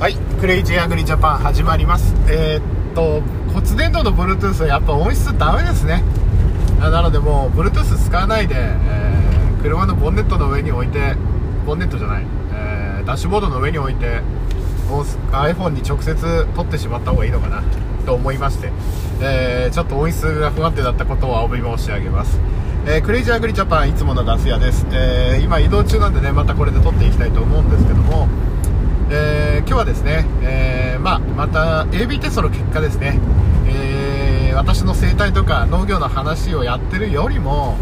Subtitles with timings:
[0.00, 0.16] はい。
[0.40, 2.14] クレイジーアグリジャパン始まります。
[2.28, 6.02] えー、っと骨伝導の Bluetooth はやっぱ音質ダメですね。
[6.80, 11.14] なのでもう Bluetooth 使わないで、えー車のボンネットの上に置いて
[11.64, 14.20] ボンネットじゃない、えーダッシュボードの上に置いて
[15.30, 17.62] iPhone に直接撮ってしまった方がいいのかな。
[18.04, 18.72] と思いまして、
[19.22, 22.40] えーちょっと音質が不安定だったことをお詫び申し上げます。
[22.86, 28.28] えークレイジーアグリジャパンいつものガス屋です、えー今移動中なんでねまたこれで撮っていきたいと思うんですけども、
[29.10, 33.18] えー今日はですね、えーまあ、また AB テストの結果ですね、
[33.66, 37.76] えー私の生態とか農業の話をやってるよりも、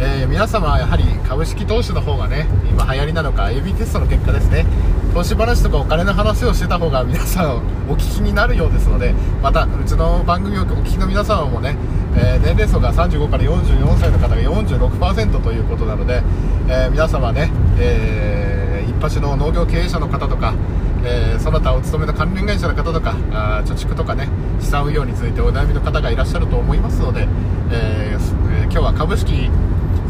[0.00, 4.64] え皆様はやはり株式投資の方がね今流行りなのか AB テストの結果ですね。
[5.12, 7.56] 投資話とかお金の話をしてた方が皆さん
[7.90, 9.12] お聞きになるようですので
[9.42, 11.76] またうちの番組をお聞きの皆様もね、
[12.16, 16.22] えー年齢層が35から44歳の方が46%ということなので、
[16.68, 18.55] え皆様ね、えー
[19.06, 20.52] 一発の農業経営者の方とか、
[21.04, 27.28] えーその他お勤めの関連会社の方とかあ貯蓄とかね資産運用についてお悩みの方がいらっしゃると思いますので、
[27.70, 29.48] えー今日は株式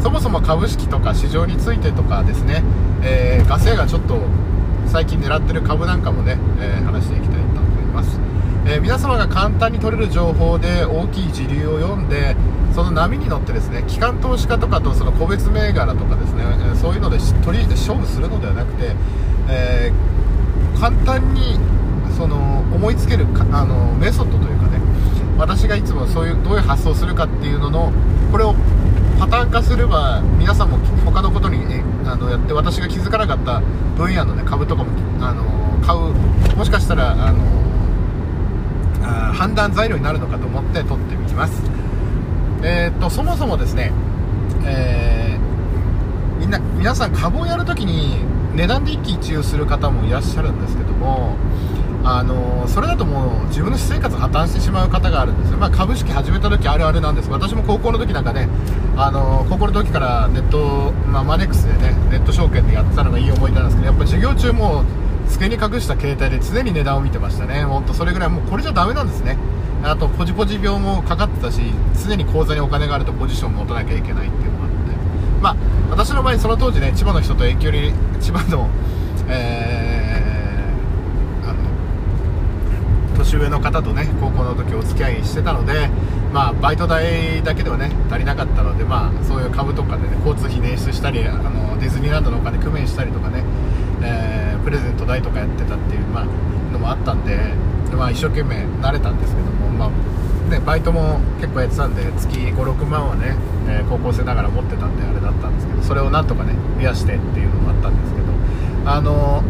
[0.01, 2.63] そもそも株式とか市場についてとかですね、
[3.03, 4.19] えー、ガス屋がちょっと
[4.87, 8.19] 最近狙ってる株なんかもね、えー話していきたいと思います、
[8.65, 12.35] えー皆様が簡単に取れる情報で大きい時流を読んで
[12.77, 16.43] その波に乗ってですね機関投資家とかとその個別銘柄とかですね、
[16.79, 18.95] そういうので取り入れて勝負するのではなくて、
[19.49, 20.17] えー
[20.79, 21.57] 簡単に
[22.15, 24.79] その思いつけるかあのメソッドというかね
[25.35, 27.91] 私がいつもそういうどういう発想をするかっていうのの
[28.31, 28.53] これを
[29.17, 33.59] パターン化すれば皆さんも他のことにえあのやって私が気づかなかった
[33.97, 34.91] 分野の、ね、株とかも
[35.25, 35.43] あの
[35.83, 36.13] 買う
[36.55, 37.43] もしかしたらあの
[39.01, 41.76] あ判断材料になるのかと思って取ってみます。
[42.67, 43.93] えーっとそもそもですね、
[44.65, 48.19] えーみんな皆さん株をやるときに
[48.55, 51.35] 値段で一喜一憂する方もいらっしゃるんですけども
[52.03, 57.29] あのそれだともう自分の私生活破綻してしまう方があるんですよ、まあ、株式始めた時あるあるなんです。
[57.29, 58.47] 私も高校の時なんかね
[58.95, 64.83] あの高校の時からネット、まあ、マネックスでねネット証券でやってたのがいい思い出なんですけどやっぱ授業中も
[65.27, 67.63] 机に隠した携帯で常に値段を見てましたね。
[67.63, 69.37] 本当それぐらいもうこれじゃダメなんですね。
[69.87, 71.61] あとポジポジ病もかかってたし
[72.05, 74.77] 常に口座にお金があるとポジション持たなきゃいけないっていうのがあって。
[75.41, 75.55] まあ
[75.91, 78.69] 私の場合その当時ね千葉の人と遠距離千葉の
[79.29, 85.89] えーあの年上の方とね高校の時お付き合いしてたので
[86.33, 93.43] まあバイト代だけではね足りなかったのでまあそういう株とかでね交通費捻出したりあのディズニーランドのお金工面したりとかね、
[94.01, 96.25] えープレゼント代とかやってたっていうまあ
[96.73, 97.53] のもあったんで
[97.95, 103.35] まあ一生懸命慣れたんですけどもまあねバイトも結構やってたんで月56万はね、
[103.67, 108.27] えー高校生ながら持ってたんであれだったんですけどそれをなんとかね増やしてっていうのもあったんですけど
[108.85, 109.43] あの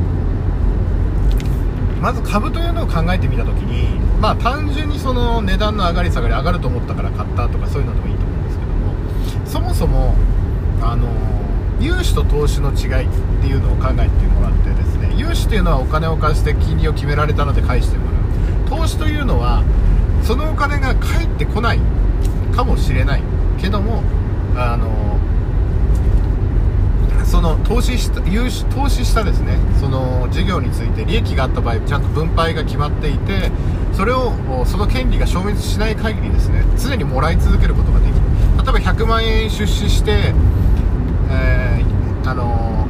[2.02, 10.16] まず株というのを考えてみたときに、まあ、単純にその値段の上がり下がり上がると思ったから買ったとかそういうのでもいいと思うんですけどもそもそも
[10.82, 11.10] あの
[11.80, 13.10] 融資と投資の違いっ
[13.42, 18.07] ていうのを考えてもらってですね融資っていうのはお金を貸して金利を決められたので返しても
[18.70, 19.64] 投資というのは
[20.24, 21.80] そのお金が返ってこない
[22.56, 23.24] かもしれない。
[23.60, 24.04] けども
[24.56, 25.18] あの
[27.26, 33.52] その投資した融資投資したですねその事業について利益があった場合ちゃんと分配が決まっていて
[33.94, 34.32] それを
[34.66, 38.16] その権利が消滅しない限りですね常にもらい続けることができる。
[38.64, 40.34] 例えば100万円出資して、
[41.30, 42.86] えーあの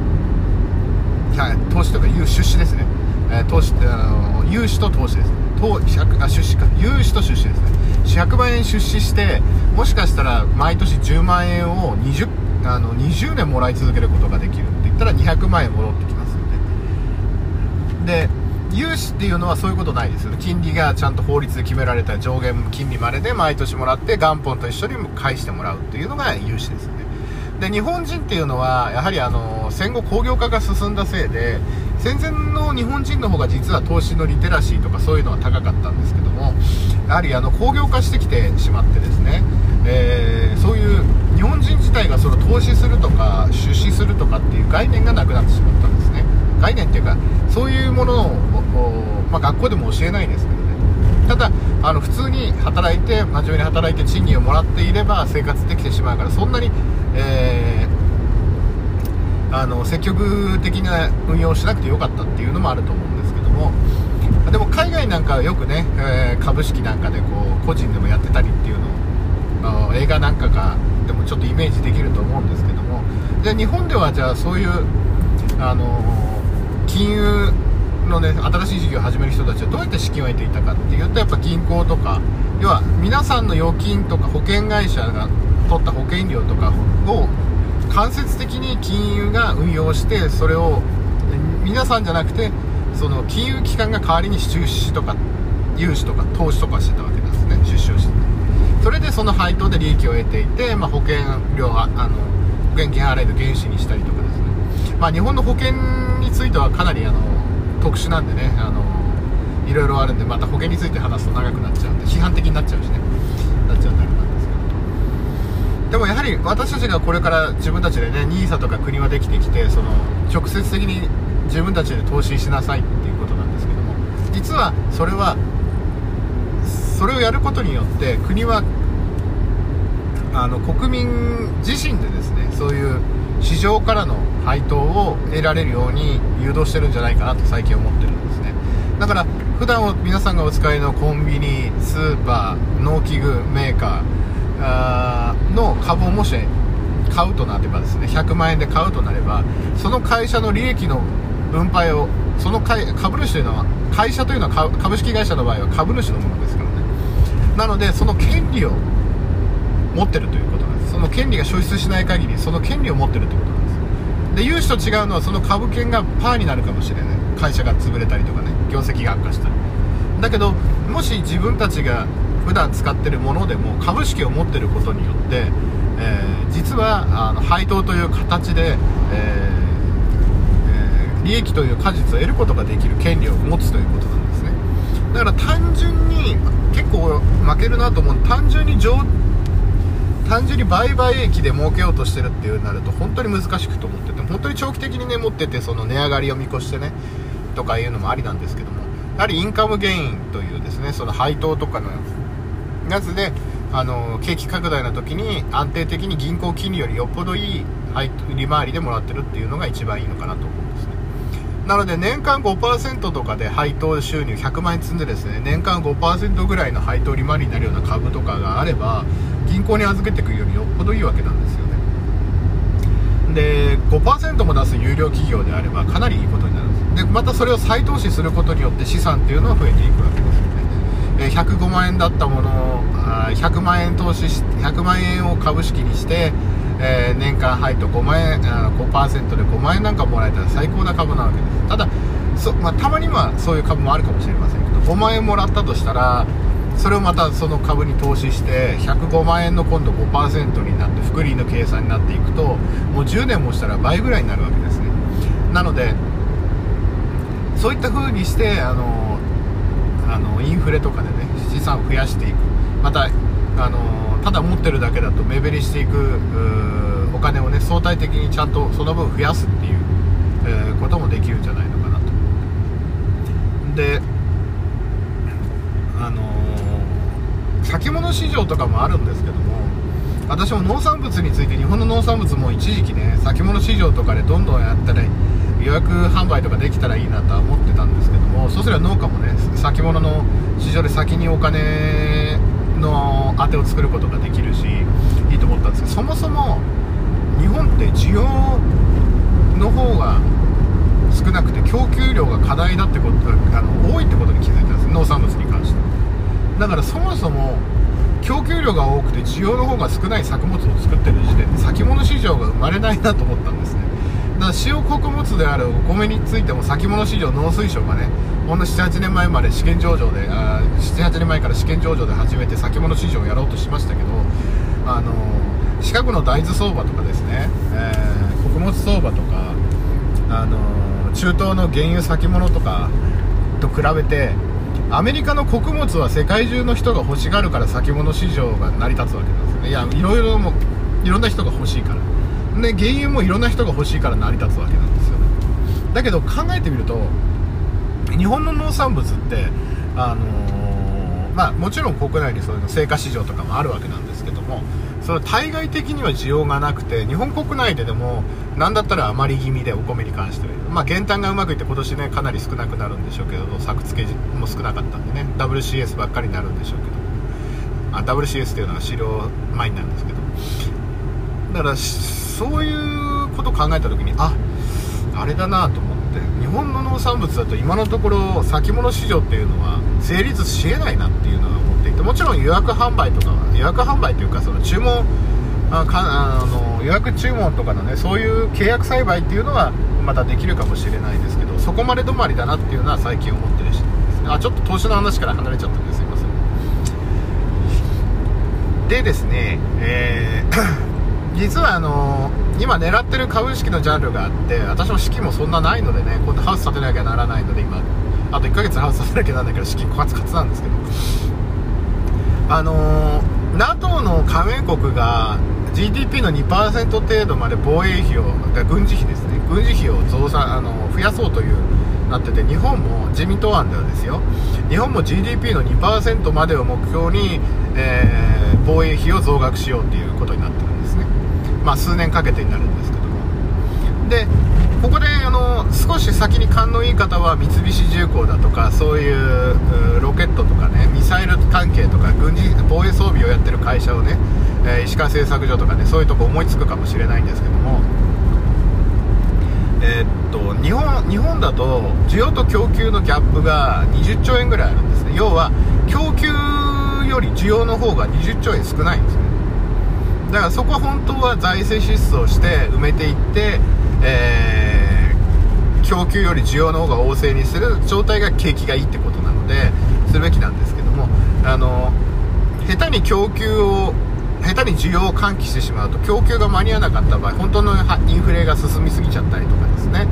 [1.70, 2.84] 投資とか融出資ですね、
[3.30, 7.68] えー投資ってあの融資と投資です投100あ出資か融資と出資ですね
[8.04, 9.40] 100万円出資して
[9.74, 12.28] もしかしたら毎年10万円を20
[12.64, 18.28] あの20年もらい続けることができるって言ったら200万円戻ってきますよねで
[18.72, 20.24] 融資っていうのはそういうことないです。
[20.24, 27.04] よね金利がちゃんと法律で決められた上限金利までで毎年もらって元本と一緒に返してもらうっていうのが融資ですよね。
[27.60, 31.58] で日本人っていうのはやはりあの戦後工業化が進んだせいで
[31.98, 36.54] 戦前の日本人の方が実は投資のリテラシーとかそういうのは高かったんですけども
[37.08, 39.42] やはりあの工業化してきてしまってですね、
[39.86, 41.04] えーそういう
[41.36, 46.24] 日本人自体がその投資するとか出資するとかっていう概念がなくなってしまったんですね。
[46.60, 47.16] 概念っていうか
[47.48, 48.34] そういうものを、
[49.30, 51.28] まあ、学校でも教えないですけどね。
[51.28, 51.52] ただ
[51.82, 56.72] あの普通に働いて真面目に働いて賃金をもらっていれば生活できてしまうからそんなに、
[57.14, 57.97] えー
[59.50, 63.72] あの積極的な運用をしなくてよかったっていうのもあると思うんですけども
[64.50, 67.26] でも海外なんかよくね、えー株式なんかでこ
[67.62, 68.78] う個人でもやってたりっていう
[69.60, 73.02] のを映画なんかがでもちょっとイメージできると思うんですけども
[73.42, 74.68] じゃあ日本ではじゃあそういう
[75.58, 75.84] あの
[76.86, 77.52] 金融
[78.08, 82.20] のね新しい事業を始める人たちはどうやって資金を得ていたかっていうとやっぱ銀行とか
[82.60, 85.28] 要は皆さんの預金とか保険会社が
[85.68, 86.72] 取った保険料とか
[87.06, 87.28] を
[87.88, 90.82] 間接的に金融が運用してそれを
[91.64, 92.50] 皆さんじゃなくて
[92.94, 95.16] その金融機関が代わりに出資とか
[95.76, 97.56] 融資とか投資とかしてたわけですね。
[97.64, 98.12] 出資をして
[98.82, 101.16] それでその配当で利益を得ていて、まあ、保険
[101.56, 102.16] 料はあの
[102.72, 105.72] 保険金払いの原資にしたりとかですね、まあ、日本の保険
[106.20, 107.20] についてはかなりあの
[107.82, 108.82] 特殊なんでねあの
[109.68, 112.98] いろいろあるんでまた保険について話すと長くなっちゃうんで批判的になっちゃうしね
[113.68, 114.58] なっちゃうんであれなんですけど
[115.90, 119.90] でもやはり私たちがこれから自分たちでね NISA とか国はできてきてその
[120.32, 121.08] 直接的に
[121.46, 123.94] 自分たちで投資しなさいっていうことなんですけども
[124.32, 125.36] 実はそれは
[126.98, 128.62] それをやることによって国は
[130.34, 131.08] あの国民
[131.60, 133.00] 自身でですねそういう
[133.40, 138.52] 市場からの配当を得られるように誘導してるんじゃないかなと最近思ってるんですね。
[138.98, 139.24] だから
[139.58, 144.27] 普段皆さんがお使いのコンビニスーパー農機具メーカー
[144.58, 146.34] の株をもし
[147.14, 149.42] 買うとなればですね100万円で買うとなれば
[149.76, 151.00] その会社の利益の
[151.52, 152.08] 分配を
[152.38, 156.76] その株主というのは会社というのは株式会社の場合は株主のものですからね。
[157.56, 158.70] なのでその権利を
[159.94, 160.92] 持ってるということなんです。
[160.92, 164.36] その権利が消失しない限りその権利を持ってるということなんです。
[164.36, 167.04] で融資と違うのはその株券がパーになるかもしれない。
[167.40, 169.54] 会社が潰れたりとかね業績が悪化したり。
[170.20, 170.52] だけど
[170.88, 172.06] もし自分たちが
[172.48, 175.52] 普段使ってるものでも株式を持ってることによって、
[176.00, 178.76] えー、実はあの配当という形で、
[179.12, 179.58] えー
[181.28, 184.50] 利益という果実を得ることができる権利を持つということなんですね。
[185.12, 186.36] だから単純に
[186.74, 188.96] 結構負けるなと思う単純に上
[190.26, 196.92] 単純に売買益で儲けようとしてるっていうなると本当に難しくと思ってて本当に長期的にね持っててその値上がりを見越してね
[197.56, 198.78] とかいうのもありなんですけども
[199.16, 201.90] やはりインカムゲインというですねその配当とかの
[202.94, 203.32] やつで
[203.72, 207.64] あの景気拡大の時に安定的に銀行金利よりよっぽどいい
[208.34, 210.92] 利回りでもらってるっていうのが一番いいのかなと思うんですね。
[211.66, 219.04] なので年間5%とかで配当収入100万円積んでですね年間5%ぐらいの配当利回りになるような株とかがあれば
[219.46, 221.76] 銀行に預けていくよりよっぽどいいわけなんですよね。
[223.34, 227.04] で5%も出す有料企業であればかなりいいことになるんです。
[227.04, 230.67] でまたそれを再投資することによって資産っていうのは増えていくわけですよね。
[231.18, 232.82] 105万円だったものを
[233.34, 236.32] 100万円投資し100万円を株式にして
[236.80, 241.68] えー、年間配当5万円5%で5万円なんかもらえたら最高な株なわけです。
[241.68, 241.88] ただ
[242.36, 246.24] そ、まあ、たまにはそういう株もあるかもしれませんけど5万円もらったとしたら
[246.76, 252.44] それをまたその株に投資して105万円の今度5%になって複利の計算になっていくと
[252.94, 254.86] もう10年もしたら倍ぐらいになるわけですね。
[255.52, 255.94] なので
[257.56, 259.07] そういった風にしてあの
[260.08, 261.14] あのインフレとかでね
[261.52, 262.36] 資産を増やしていく。
[262.82, 263.08] また
[263.58, 266.18] あのただ持ってるだけだと目減りしていく
[267.14, 269.78] お金をね相対的にちゃんとその分増やすっていう、
[270.46, 272.04] えー、こともできるんじゃないのかなと。
[273.74, 274.00] で
[276.00, 279.40] あのー、先物市場とかもあるんですけども
[280.28, 285.02] 私も農産物について日本の農産物も一時期ね先物市場とかでどんどんやったら
[285.60, 290.24] 予約販売とかできたらいいなとは思ってたんですけどもそうすれば農家もね先物の
[290.58, 292.38] 市場で先にお金
[292.80, 294.64] の当てを作ることができるし
[295.30, 296.60] いいと思ったんですけどそもそも
[297.40, 298.22] 日本って需要
[299.58, 300.20] の方が
[301.12, 303.16] 少なくて供給量が課題だってこと
[303.56, 305.80] あの多いってことに気づいたんです農産物に関して
[306.60, 307.58] だからそもそも
[308.22, 313.80] 供給量が多くて需要の方が少ない作物を作ってる時点で先物市場が生まれないなと思ったんですね。
[314.38, 318.08] だから主要穀物であるお米についても先物市場農水省がね
[318.46, 324.08] ほんの78年前まで試験上場で78年前から試験上場で始めて先物市場をやろうとしましたけど
[324.86, 325.12] あの
[325.82, 329.54] 四国の大豆相場とかですね、えー、穀物相場とか
[330.30, 332.88] あの中東の原油先物とか
[333.60, 334.30] と比べて
[334.90, 339.68] アメリカの穀物は世界中の人が欲しがるから先物市場が成り立つわけなんですよね。
[339.68, 340.52] いやいろいろも
[341.04, 342.00] いろんな人が欲しいから。
[342.62, 345.26] で原油もいろんな人が欲しいから成り立つわけなんですよね。
[345.94, 347.00] だけど考えてみると
[348.16, 349.46] 日本の農産物って
[349.96, 354.62] あのー、まあ、もちろん国内にそういうの成果市場とかもあるわけなんですけども
[355.02, 358.22] それ対外的には需要がなくて日本国内ででも
[358.56, 366.98] 何だったら余り気味でお米に関しては、まあ、減碳がうまくいって今年ねかなり少なくなるんでしょうけど作付けも少なかったんでね WCS ばっかりになるんでしょうけど。
[367.90, 370.18] あ WCS っていうのは飼料米なんですけど。
[371.54, 371.76] だから
[372.38, 374.32] そういうことを考えた時にあ
[375.16, 385.04] あれだなと思って日本の農産物だと今のところ先物市場っていうのは成立しえないなっていうのは思っていてもちろん予約販売とかは予約販売というかその注文
[385.72, 389.72] あかあの予約注文とかのねそういう契約栽培っていうのは
[390.06, 394.22] またできるかもしれないですけどそこまで止まりだなっていうのは最近思ってるしです。
[394.22, 396.28] ねあちょっと投資の話から離れちゃったんですいません。
[398.88, 400.97] でですねえー
[401.38, 407.80] 実はあのー、今狙ってる株式のジャンルがあって私も資金もそんなないのでね今度ハウス建てなきゃならないので今
[408.32, 410.74] あと1ヶ月ハウス建てなきゃならないけど資金カツカツなんですけど。
[412.50, 415.38] あのー、NATO の加盟国が
[415.74, 418.24] GDP の2%程度まで防衛費を
[418.64, 419.38] 軍事費ですね。
[419.48, 421.56] 軍事費を増産あの増やそうという
[422.10, 424.20] なってて日本も自民党案ではですよ。
[424.70, 427.38] 日本も GDP の2%までを目標に、
[427.76, 430.67] えー、防衛費を増額しようということになって
[431.68, 434.08] まあ数年かけてになるんですけども。
[434.08, 434.26] で
[434.80, 444.16] ここであの少し先に勘のいい方は三菱重工だとかそういうロケットとかねミサイル関係とか軍事防衛装備をやってる会社をね、
[444.64, 447.80] えー、石川製作所とかねそういうとこ思いつくかもしれないんですけども。
[449.82, 455.12] えー、っと日本日本だと需要と供給のギャップが20兆円ぐらいあるんですね。
[455.14, 455.52] 要は
[455.86, 456.28] 供給
[457.08, 459.27] より需要の方が20兆円少ないんですね。
[460.30, 463.60] だからそこは本当は財政支出をして埋めていって、
[464.02, 469.72] えー、供給より需要の方が旺盛にする状態が景気がいいってことなので
[470.08, 471.08] するべきなんですけども
[471.44, 471.92] あの
[472.66, 473.94] 下手に供給を
[474.42, 477.72] 下手に需要を喚起してしまうと供給が間に合わなかった場合本当の
[478.06, 480.06] インフレが進みすぎちゃったりとかですね、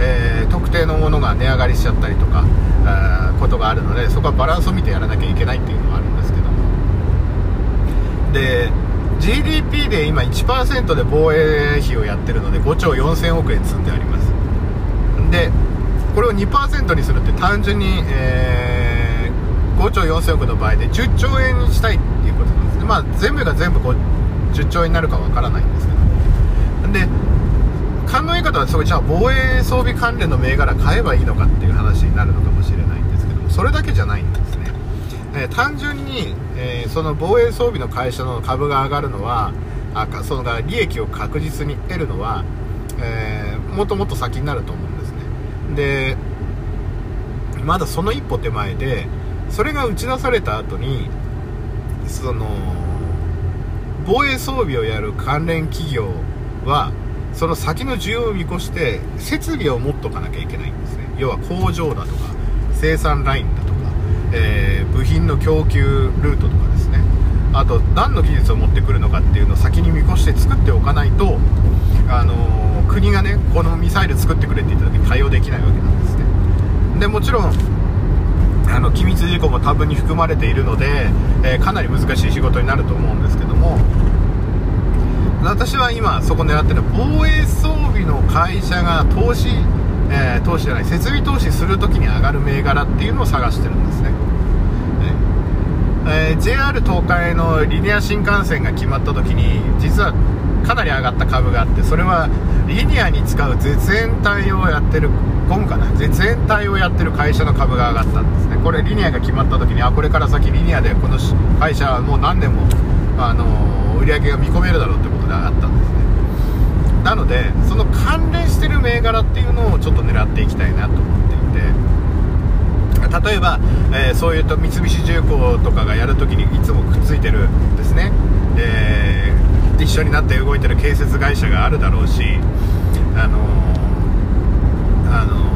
[0.00, 2.44] えー、特定のものが値上がりしちゃったりとか
[2.86, 6.50] あことがあるのでそこはバランスを見てやらなきゃいけないっていうのはあるんですけども。
[8.32, 8.70] で
[9.30, 14.28] GDP で今1%で防衛費をやってるので5兆4000億円積んであります。
[15.30, 15.52] で
[16.16, 22.84] これを2%にするって単純に、えー、5兆4000億の場合で10兆円にしたいっていうことなんですね。
[22.84, 25.92] まあ全部が全部10兆円になるかわからないんですけ
[26.88, 26.92] ど。
[26.92, 27.06] で
[28.10, 34.39] 勘のいい方はそれじゃあ防衛装備関連の銘柄買えばいいのかっていう話になるのかもしれないんですけどもそれだけじゃないんです。
[35.34, 39.52] えー、単純に、えー、その防衛装備の会社の株が上がるのは
[39.94, 42.44] あその利益を確実に得るのは、
[43.00, 45.16] えー、もっともっと先になると思うんですね。
[45.76, 46.16] で
[47.64, 49.06] まだその一歩手前で
[49.50, 51.08] それが打ち出された後に
[52.06, 52.46] その
[54.06, 56.10] 防衛装備をやる関連企業
[56.64, 56.92] は
[57.32, 61.04] その先の需要を見越して設備を持っとかなきゃいけないんですね。
[61.18, 62.34] 要は工場だとか
[62.74, 63.69] 生産ラインだとか。
[64.32, 67.00] えー、部品の供給ルートとかですね。
[67.52, 71.38] あと何の技術を持ってくるのかっていうのを先に見越して作っておかないと、
[72.08, 76.24] あのー、国がねこのミサイル作ってくれって言った時に対応できないわけなんですね。
[77.00, 77.52] でもちろん
[78.68, 81.10] あの機密事項も多分に含まれているので、
[81.42, 83.78] えー、かなり難しい仕事になると思うんですけども。
[85.42, 89.48] 私は今そこ狙ってる防衛装備の会社が投資
[90.10, 93.99] えー、投資じゃない設備投資するときに上がる銘柄っていうのを探してるんです、
[96.06, 100.12] えー、JR 東海のリニア新幹線が決まったときに実は
[100.66, 102.28] かなり上がった株があってそれは
[102.66, 105.10] リニアに使う絶縁体をやってる
[105.48, 105.92] ゴムかな？
[105.96, 108.56] 絶縁体をやってる会社の株が上がったんですね。
[108.62, 111.18] これリニアが決まった時にあこれから先リニアでこの
[111.58, 112.62] 会社はもう何年も、
[113.18, 116.00] あのー、売り上げが見込めるだろうってことで上がったんですね。
[117.04, 121.89] なのでその関連してる銘柄っていうのをちょっと狙っていきたいなと思っていて。
[123.10, 123.58] 例えば、
[123.92, 128.12] えー、そういうと三菱重工とかがやるときにいつもくっついてるですね、
[128.56, 132.22] えー、一緒になって動いてる建設会社があるだろうし
[133.16, 135.50] あのー、あの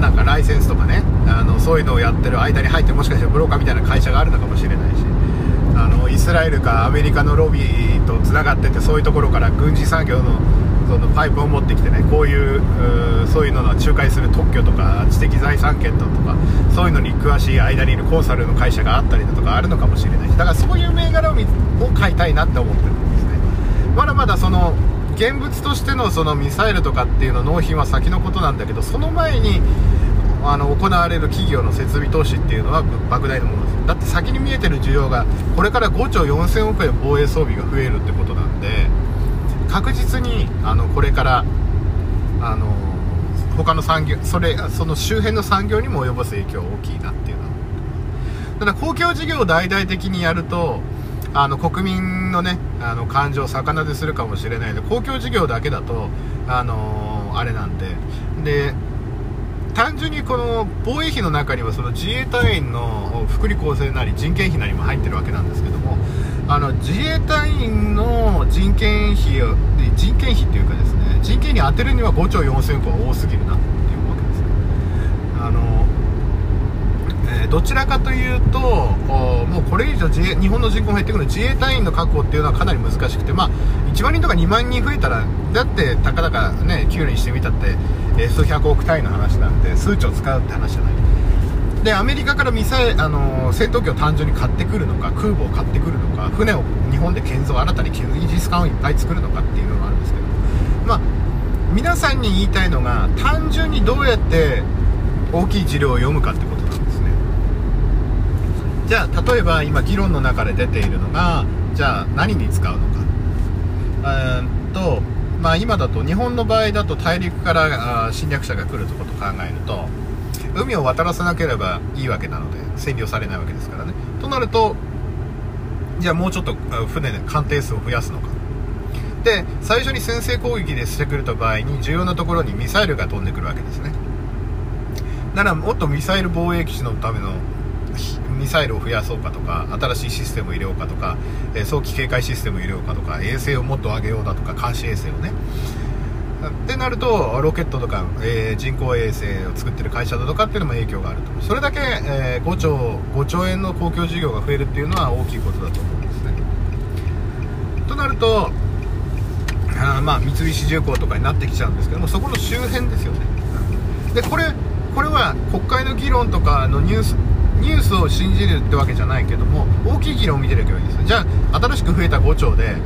[0.00, 5.04] なんかライセンスとかねあのそういうのをやってる間に入ってもしかしたらブローカーみたいな会社があるのかもしれないし
[5.74, 10.38] あのイスラエルかアメリカのロビーとつながっててそういうところから軍事産業の
[10.90, 12.60] そのパイプを持ってきてねこういう
[13.28, 16.36] そういうのの仲介する特許とか知的財産権とか
[16.74, 21.36] そういうのに詳しい間にいるコンサルの会社があったりだとかあるのかもしれないしだからそういう銘柄を
[21.94, 23.30] 買いたいなって思ってるんですね。
[23.94, 24.74] まだまだその
[25.14, 29.60] 現物としてのそのミサイルとかっていうの納品は先のことなんだけどその前に
[30.42, 33.86] あの行われる企業の設備投資っていうのは莫大なものです。
[33.86, 38.88] だって先に見えてる需要がこれから5兆4000億円防衛装備が増えるってことなんで
[39.70, 41.44] 確実にあのこれから
[42.42, 42.66] あの
[43.56, 47.50] 他の産業それその周辺の産業にも及ぼす影響大きいなっていうのは
[48.58, 50.80] ただ公共事業を大々的にやると
[51.32, 56.08] あの国民のねあの感情を逆なでするかもしれないので公共事業だけだと
[56.48, 57.94] あのあれなんで
[58.42, 58.74] で
[59.74, 65.96] 単純にこの防衛費の中にはその自衛隊員の福利厚生なり人件費なりも入ってるわけなんですけども
[66.50, 69.54] あの自衛隊員の人件費を
[69.94, 74.46] 人件費っていうかですね人件費当てるには5兆4000億は多すぎるなっていうわけですね。
[75.38, 75.86] あの、
[77.42, 83.50] えー、どちらかというともうこれ以上自衛日本の人口が減ってくる自衛隊員の確保っていうのはかなり難しくてまあ
[83.94, 87.76] 1万人とか2万人増えたらだってたかだかね給料にしてみたって
[88.18, 90.99] え数百億単位の話なんで数兆使うって話じゃない。
[91.82, 100.26] でアメリカからミサイあの戦闘機を単純に買ってくるのか空母を買ってくるのか船を日本で建造新たにイージス艦をいっぱい作るのかっていうのがあるんですけど
[100.86, 101.00] まあ
[101.72, 104.62] 皆さんに言いたいのが単純にどうやって
[105.32, 107.06] 大きい資料を読むかってことなんですね。
[108.88, 111.44] じゃあ例えば今議論の中で出ているのが
[111.74, 113.00] じゃあ何に使うのか。
[114.40, 115.00] うんと
[115.40, 119.88] まあ、今だと日本の場合だと大陸から侵略者が来るとことを考えると
[120.54, 123.92] 海を渡らせなければいいわけなので占領されないわけですからね。
[124.20, 124.76] となると
[125.98, 126.54] じゃあもうちょっと
[126.86, 128.28] 船で艦艇数を増やすのか。
[129.24, 133.92] で最初に先制攻撃でしてくれた場合に重要なところにミサイルが飛んでくるわけですね。
[135.34, 137.32] だからもっとミサイル防衛基地のための
[138.38, 141.18] ミサイルを増やそうかとか新しいシステムを入れようかとか、
[141.64, 145.32] 早期警戒システムを入れようかとか衛星をもっと上げようだとか監視衛星をね。
[146.48, 151.42] ってなるとロケットとか、えー、人工衛星を作ってる会社だとかっていうのも影響があると。
[151.42, 152.76] それだけ、えー、5兆
[153.14, 156.32] 5兆円の公共事業が増えるっていうのは大きいことだと思うんですね。
[157.86, 158.50] となると
[159.76, 163.20] あまあ三菱重工とかになってきちゃうんですけどもそこの周辺ですよね。
[164.14, 164.52] でこれ
[164.94, 167.16] これは国会の議論とかのニュース
[167.60, 172.76] ニュースを信じるってわけじゃないけども大きい議論を見てるわけですじゃあ新しく増えた5兆で、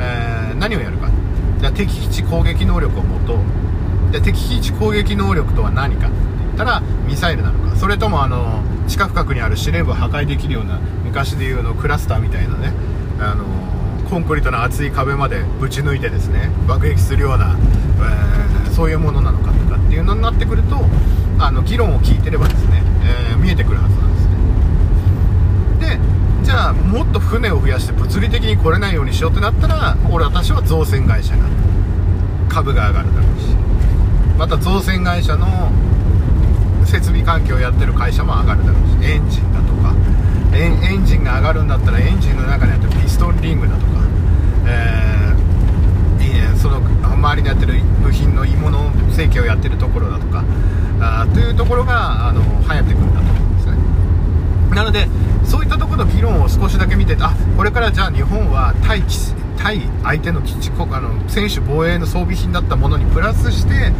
[0.00, 1.07] えー、何をやるか。
[1.60, 3.38] じゃあ敵基地攻撃能力を持とう。
[4.10, 7.76] じゃあ敵基地攻撃能力とは何かって言ったらミサイルなのか。
[7.76, 12.72] それともあの地下深くにある司令部を破壊できるような昔でいうのクラスターみたいなね
[13.20, 13.44] あの
[14.08, 17.56] コンクリートの厚い壁までぶち抜いてですね爆撃するような、
[18.66, 20.76] えー、そういうものなのかとかっていうのになってくると
[21.38, 22.82] あの議論を聞いてればですね、
[23.30, 24.07] えー、見えてくるはずなんです。
[26.48, 31.44] じゃあもっと船を増やして物理的に来れないようにしようってなったら俺私は造船会社が
[32.48, 33.48] 株が上がるだろうし
[34.38, 35.70] また造船会社の
[36.86, 39.94] 設備環境をやってる会社も上がるだろうしエンジンだとか
[40.56, 43.92] エンジンが上がるんだったらエンジンの中にあってピストンリングだとか、
[44.66, 50.42] えー、その周りにやってる部品の鋳物成形をやってるところだとか
[50.98, 53.76] あというところがあの流行ってくるんだと思うんですね。
[54.74, 55.08] なので
[56.48, 59.02] 少しだけ見てあこれからじゃあ日本は対
[59.58, 63.92] 対相手の基地あの選手防衛の装備品だったものにプラスして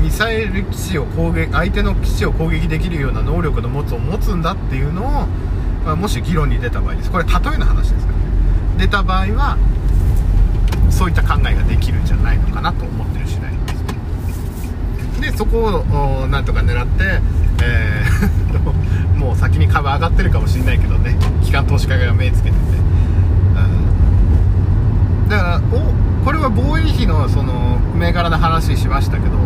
[0.00, 5.26] ミサイル基地を攻撃相手の基地を攻撃できるような能力の持つを持つんだっていうのを、
[5.84, 7.10] まあ、もし議論に出た場合です。
[7.10, 8.18] これ例えの話ですから。
[8.18, 8.24] ね
[8.78, 9.58] 出た場合は
[10.88, 13.58] そういった考えができるんじゃないのかなと思ってる次第で
[15.18, 15.20] す。
[15.20, 17.20] でそこをなんとか狙って、
[17.62, 18.50] えー、
[19.20, 21.14] もう先に株上がってるかもしれないけどね。
[21.44, 22.62] 機関投資家が目つけてて、う
[25.26, 29.36] ん、だからおこれは防衛費のその銘柄の話しましたけど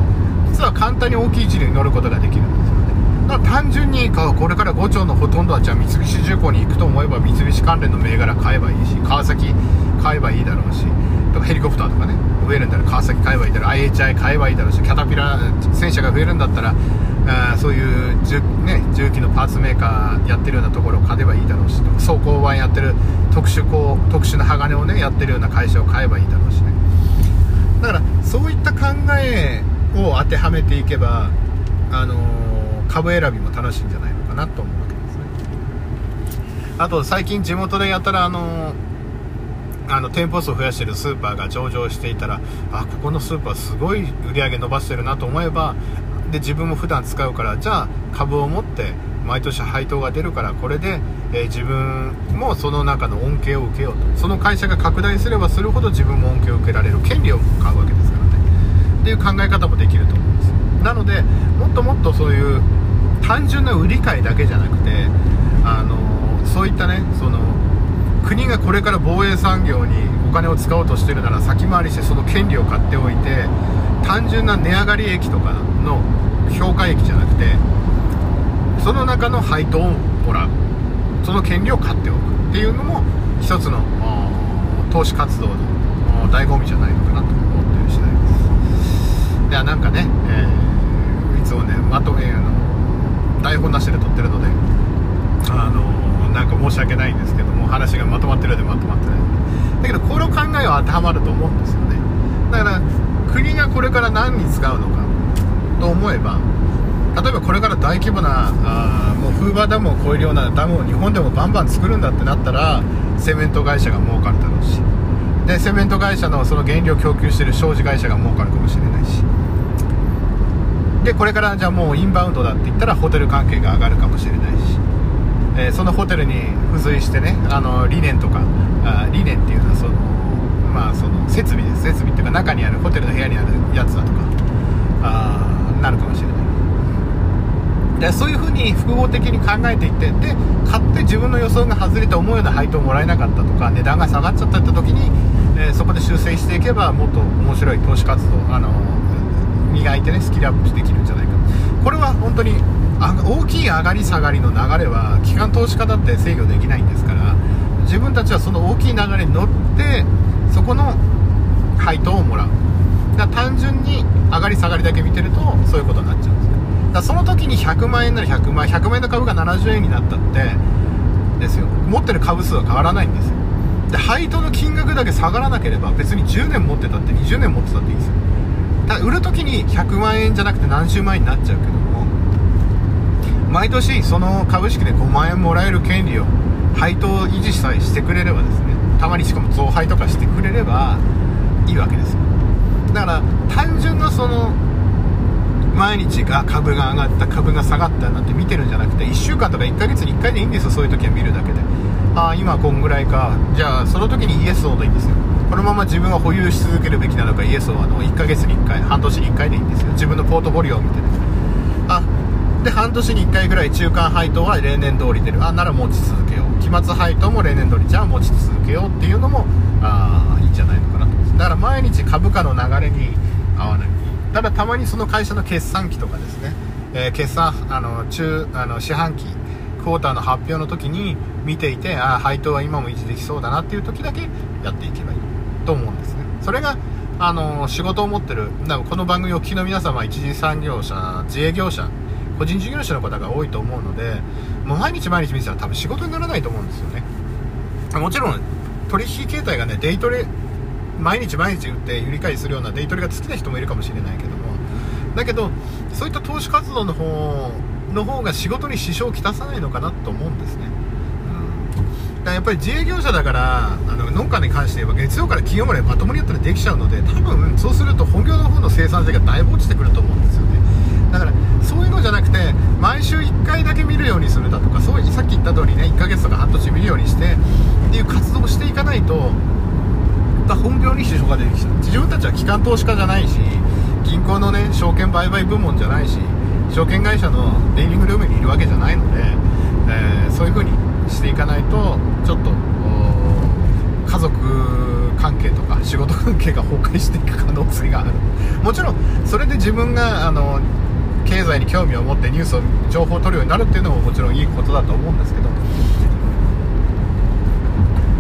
[0.50, 2.84] 実は簡単に大きい事例に乗ることができるんですよね。
[3.28, 9.52] だから単純にこれから5兆のほとんどはじゃあ三菱重工に行くと思えば三菱関連の銘柄買えばいいし川崎
[10.00, 10.84] 買えばいいだろうし
[11.32, 12.14] とかヘリコプターとかね
[12.46, 15.40] 増えるんだら川崎買えばいいだろう IHI 買えばいいだろうしキャタピラ
[15.72, 16.74] 戦車が増えるんだったら
[17.26, 22.94] あそういう重,、ね、重機のパーツメーカーやってるようなところを買えばいいだろうし走行板やってる
[23.32, 26.72] 特殊こう特殊な鋼をねやってるような会社を買えばいいだろうしね。
[27.80, 29.62] だからそういった考え
[29.96, 31.30] を当てはめていけば、
[31.90, 35.24] あのー、株選びも楽しいんじゃないのかなと思うわけですね。
[36.78, 38.94] あと最近地元でやったらあのー
[39.87, 42.40] あの店舗数を増やしてるスーパーが上場していたら
[42.72, 45.74] あここのスーパーすごい売り上げ伸ばしてるなと思えば
[46.35, 48.92] で自分も普段使うからじゃあ株を持って
[49.25, 50.99] 毎年配当が出るからこれで、
[51.33, 54.20] え、自分もその中の恩恵を受けようと。
[54.20, 56.99] その会社が拡大すればするほど自分も恩恵を受けられる。
[56.99, 58.31] 権利を買うわけですからね。
[59.01, 60.53] っていう考え方もできると思うんです。
[60.83, 62.61] なのでもっともっとそういう
[63.23, 64.90] 単純な売り買いだけじゃなくて
[65.64, 65.97] あの
[66.47, 67.38] そういったねその
[68.27, 69.94] 国がこれから防衛産業に
[70.29, 73.47] お金を使おうとしてるなら先回りしてその権利を買っておいて
[74.05, 76.01] 単純な値上がり益とかの
[76.51, 77.55] 評価益じゃなくて
[78.83, 79.90] その中の配当を
[80.27, 80.49] もらう。
[81.25, 82.18] その権利を買っておく
[82.51, 83.03] っていうのも
[83.40, 83.81] 一つの
[84.92, 85.55] 投資活動の
[86.31, 89.49] 醍醐味じゃないのかなと思ってる次第です。
[89.49, 94.49] いやなんかね、えー、いつもねまとめあの台本なしで撮ってるので
[95.51, 95.81] あの
[96.35, 99.18] なんか申し訳ないんですけども話がまとまってるようでまとまってない。
[99.81, 101.97] だけどこの考えは当てはまると思うんですよね。
[102.53, 102.83] だから
[103.33, 105.03] 国がこれから何に使うのか
[105.85, 106.40] と思えば
[107.20, 112.83] 例えばこれから大規模なあもうフーバーダムを超えるようなダムを日本でもバンバン作るんだってなったら
[113.18, 114.81] セメント会社が儲かるだろうし。
[115.47, 119.23] でセメント会社のその原料供給してる商事会社が儲かるかもしれないし。
[121.05, 124.79] でこれからじゃあもうインバウンドだって言ったらホテル関係が上がるかもしれないし、
[125.59, 128.40] えー、そのホテルに付随してねあの理念とか
[128.87, 129.92] あ理念っていうのはその
[130.73, 131.83] まあその設備です。
[131.83, 134.25] 設備っていうか中にあるホテルの部屋にあるやつだとか。
[135.07, 135.53] あ
[135.85, 136.35] なるかもしれない。
[138.01, 140.35] でそういうふうに複合的に考えていってで
[140.68, 145.12] 買って自分の予想が外れて思うような配当をもらえなかったとか値段が下がっちゃったって時に、
[145.61, 151.33] えー、そこで修正していけばもっと面白い投資活動、あのー、磨いてねスキルアップできるんじゃないか。
[151.85, 152.55] これは本当に
[152.99, 157.35] 大きい上がり下がりの流れは機関投資家だって制御できないんですから
[157.83, 160.05] 自分たちはその大きい流れに乗って
[160.51, 160.94] そこの
[161.77, 162.49] 配当をもらう。
[164.44, 170.54] がり下がりだけ見てるとそういうことになっちゃうんですだその時に100万円なら100万100万円の株が70円になったって
[171.40, 171.66] ですよ。
[171.66, 173.35] 持ってる株数は変わらないんですよ。
[173.90, 178.12] で配当の金額だけ下がらなければ別に10年持ってたって20年持ってたっていいですよ。
[178.87, 182.04] ただ売る時に100万円じゃなくて何十万円になっちゃうけども
[183.50, 186.26] 毎年その株式で5万円もらえる権利を
[186.76, 190.98] 配当を維持さえしてくれればですねたまにしかも増配とかしてくれれば
[191.66, 192.23] いいわけですよ。
[192.94, 193.22] だから
[193.54, 194.50] 単純なその
[195.74, 201.61] 毎日が株が上がった株が下がったなんて見てるんじゃなくて1週間とか1ヶ月に1回でいいんですよそういう時は見るだけで。
[202.14, 203.37] ああ今こんぐらいか。
[203.57, 205.16] じゃあその時にイエスオーでいいんですよ。
[205.50, 209.92] このまま自分は保有し続けるべきなのかイエスオーの1ヶ月に1回半年に1回でいいんですよ。
[209.92, 211.09] 自分のポートフォリオを見てね。
[211.88, 212.00] あ
[212.62, 215.44] で半年に1回ぐらい中間配当は例年通り出る。
[215.44, 216.62] あなら持ち続けよう。
[216.62, 219.44] 期末配当も例年通りじゃあ持ち続けようっていうのも
[219.83, 221.03] あいいんじゃないのかな。
[221.38, 223.11] だから毎日株価の流れに
[223.59, 223.88] 合わない。
[224.33, 226.53] ただたまにその会社の決算期とかですね、
[226.92, 229.27] えー、決算あの中あの四半期
[229.79, 234.23] クォーターの発表の時に見ていてああ配当は今も維持できそうだなっていう時だけ
[234.64, 235.18] やっていけばいい
[235.66, 236.25] と思うんですね。
[236.40, 236.77] それが
[237.18, 241.88] あの仕事を持ってるだこの番組を聞きの皆様一次産業者自営業者
[242.38, 244.14] 個人事業者の方が多いと思うので
[244.64, 247.03] もう毎日毎日見てたら多分仕事にならないと思うんですよね。
[247.94, 248.40] もちろん
[248.88, 250.27] 取引形態がねデイトレ
[250.98, 254.44] 毎日毎日売って売り買いするようなデイトレが好きな人もいるかもしれないけども。
[255.14, 255.50] だけど
[255.92, 257.52] そういった投資活動の方
[257.92, 260.66] の方が仕事に支障をきたさないのかなと思うんですね、
[261.76, 270.59] うん、だからやっぱり自営業者だからあの農家に関して言えば月曜から金曜までまともにやったらできちゃうので多分そうすると本業の方の生産性がだいぶ落ちてくると思うんですよね。
[271.12, 277.37] だからそういうのじゃなくて毎週1回だけ見るようにするだとかそうさっき言った通りね1ヶ月とか半年見るようにして
[277.88, 279.30] っていう活動をしていかないと
[280.44, 281.72] った本業に支障が出てきた。
[281.78, 283.38] 自分たちは機関投資家じゃないし
[284.04, 286.18] 銀行のね証券売買部門じゃないし
[286.70, 289.22] 証券会社のデイリングルームにいるわけじゃないので、
[289.88, 290.72] えー、そういう風に
[291.09, 292.50] していかないとちょっと
[294.07, 298.11] 家族関係とか仕事関係が崩壊していく可能性がある。
[298.62, 300.61] もちろんそれで自分があの
[301.24, 305.48] 経済に興味を持ってニュースを情報を取るようになるっていうのももちろんいいことだと思うんですけど。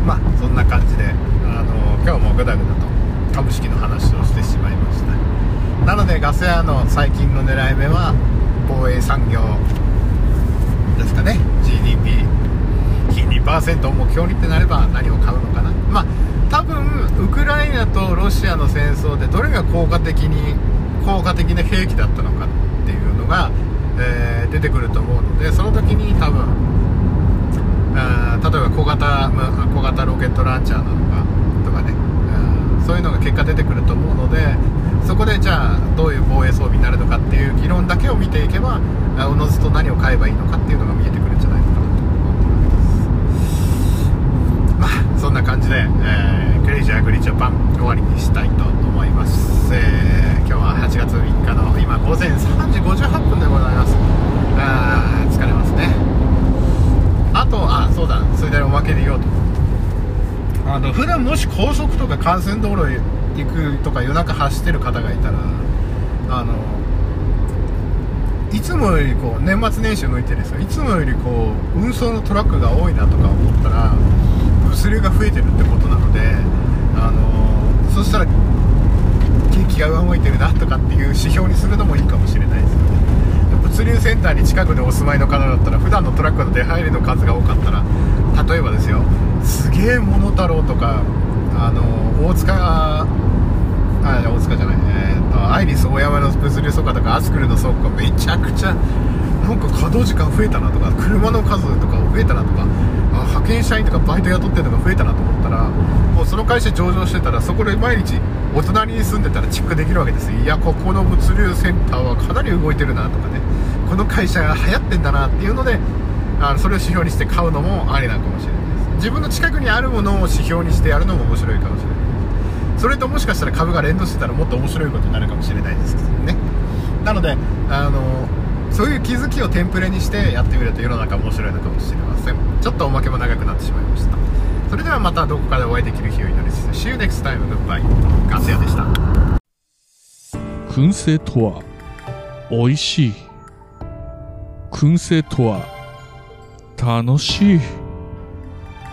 [0.06, 1.14] まあそんな感じで。
[2.04, 2.86] 今日もぐだぐだと
[3.34, 5.86] 株式の話をしてしまいました。
[5.86, 8.14] なのでガス屋の最近の狙い目は
[8.68, 9.40] 防衛産業
[10.98, 11.38] ですかね。
[11.62, 12.26] GDP
[13.10, 15.70] 比2%を目標にってなれば何を買うのかな。
[15.70, 16.06] まあ
[16.50, 20.54] 多分ウクライナとロシアの戦争でどれが効果的に
[21.06, 22.48] 効果的な兵器だったのかっ
[22.84, 23.50] ていうのが、
[23.98, 26.44] えー、出てくると思うのでその時に多分
[27.96, 29.30] あ例えば小型
[29.74, 31.13] 小型ロケットランチャーなのか
[32.86, 34.56] そういうのが結果出てくると思うので
[35.06, 38.80] そこでじゃあどういう防衛装備になるのかっていう議論だけを見ていけば
[39.28, 42.08] おのずと何を買えばいいのかっていうのが見えてくるんじゃないのかなと思
[42.50, 42.68] い
[44.78, 44.94] ます。
[45.14, 53.96] まあそんな感じで、えー、クレイジーアグリジャパン終わりにしたいと思います、えー、今日は8月3日の今午前3時58分でございます。
[54.58, 55.94] あ疲れますね。
[57.32, 59.26] あとあそうだそれでおまけで言おうと
[60.74, 62.82] あの普段もし高速とか幹線道路
[63.36, 65.38] 行くとか夜中走ってる方がいたら
[66.30, 66.52] あの
[68.52, 70.58] いつもよりこう年末年始を向いてですよ。
[70.60, 73.92] いつもよりこう運送のトラックが多いなとか思ったら
[74.68, 76.20] 物流が増えてるってことなので
[76.96, 82.84] あのそしたら結電気が上向いてるなとかっていう指標にするのもいいかもしれないですよね。
[83.62, 87.84] 物流センターに近くでお住まいの方だったら普段のトラックの出入りの数が多かったら
[88.42, 89.04] 例えばですよ
[89.44, 91.02] すげえ桃太郎とか
[91.56, 93.06] あの大塚あ
[94.02, 102.62] 大塚じゃないえー、とアイリス大山の物流倉庫とかアスクルの倉庫めちゃくちゃなんか稼働時間増えたなとか車の数とか増えたなとか
[103.12, 108.20] あ派遣社員とかバイト雇ってるのが増えたなと思ったらもうその会社上場してたらそこで毎日
[108.54, 110.30] お隣に住んでたらチェックできるわけです。
[110.30, 113.40] いやここの物流センターはかなり動いてるなとかね。
[113.88, 115.78] この会社が流行ってんだなっていうので
[116.40, 118.63] あのそれを指標にして買うのもありなのかもしれない。
[118.96, 121.94] 自分の近くにあるものを指標にしてやるのも面白いかもしれない。
[122.78, 126.36] それともしかしたら株が連動してたらもっと面白いことになるかもしれないですけどね。
[127.04, 127.36] なので
[127.70, 128.28] あの
[128.70, 132.36] そういう気づきをテンプレにしてやってみると世の中面白いのかもしれません。
[132.60, 134.16] ちょっとおまけも長くなってしまいました。
[134.70, 137.82] それではまたどこかでお会いできる日を祈りつつ See you next time goodbye
[138.28, 138.84] ガスヤでした。
[140.70, 141.62] 燻製とは
[142.50, 143.14] 美味しい。
[144.72, 145.60] 燻製とは
[146.76, 147.83] 楽しい。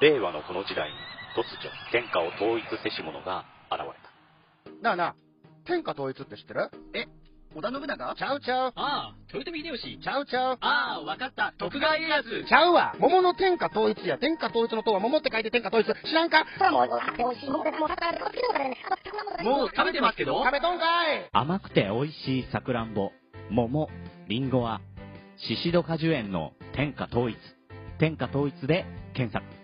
[0.00, 0.94] 令和のこの時代に
[1.34, 4.82] 突如天下を統一せし者が現れた。
[4.82, 5.14] なあなあ、
[5.64, 6.70] 天下統一って知ってる？
[6.94, 7.06] え、
[7.54, 8.14] 織田信長？
[8.14, 8.72] ちゃうちゃう。
[8.76, 9.98] ああ、豊臣秀吉。
[10.02, 10.58] ちゃうちゃう。
[10.60, 11.54] ああ、わかった。
[11.56, 12.44] 徳川家康。
[12.46, 12.94] ちゃうわ。
[12.98, 14.18] 桃の天下統一や。
[14.18, 15.86] 天下統一の塔は桃って書いて天下統一。
[15.86, 16.44] 知らんか？
[16.70, 16.84] も
[19.64, 20.44] う食べてますけど？
[20.44, 23.12] 食べとんかい甘くて美味しいさくらんぼ、
[23.50, 23.88] 桃、
[24.28, 24.82] りんごは、
[25.38, 27.38] シシド果樹園の天下統一。
[27.98, 29.55] 天下統一で検索。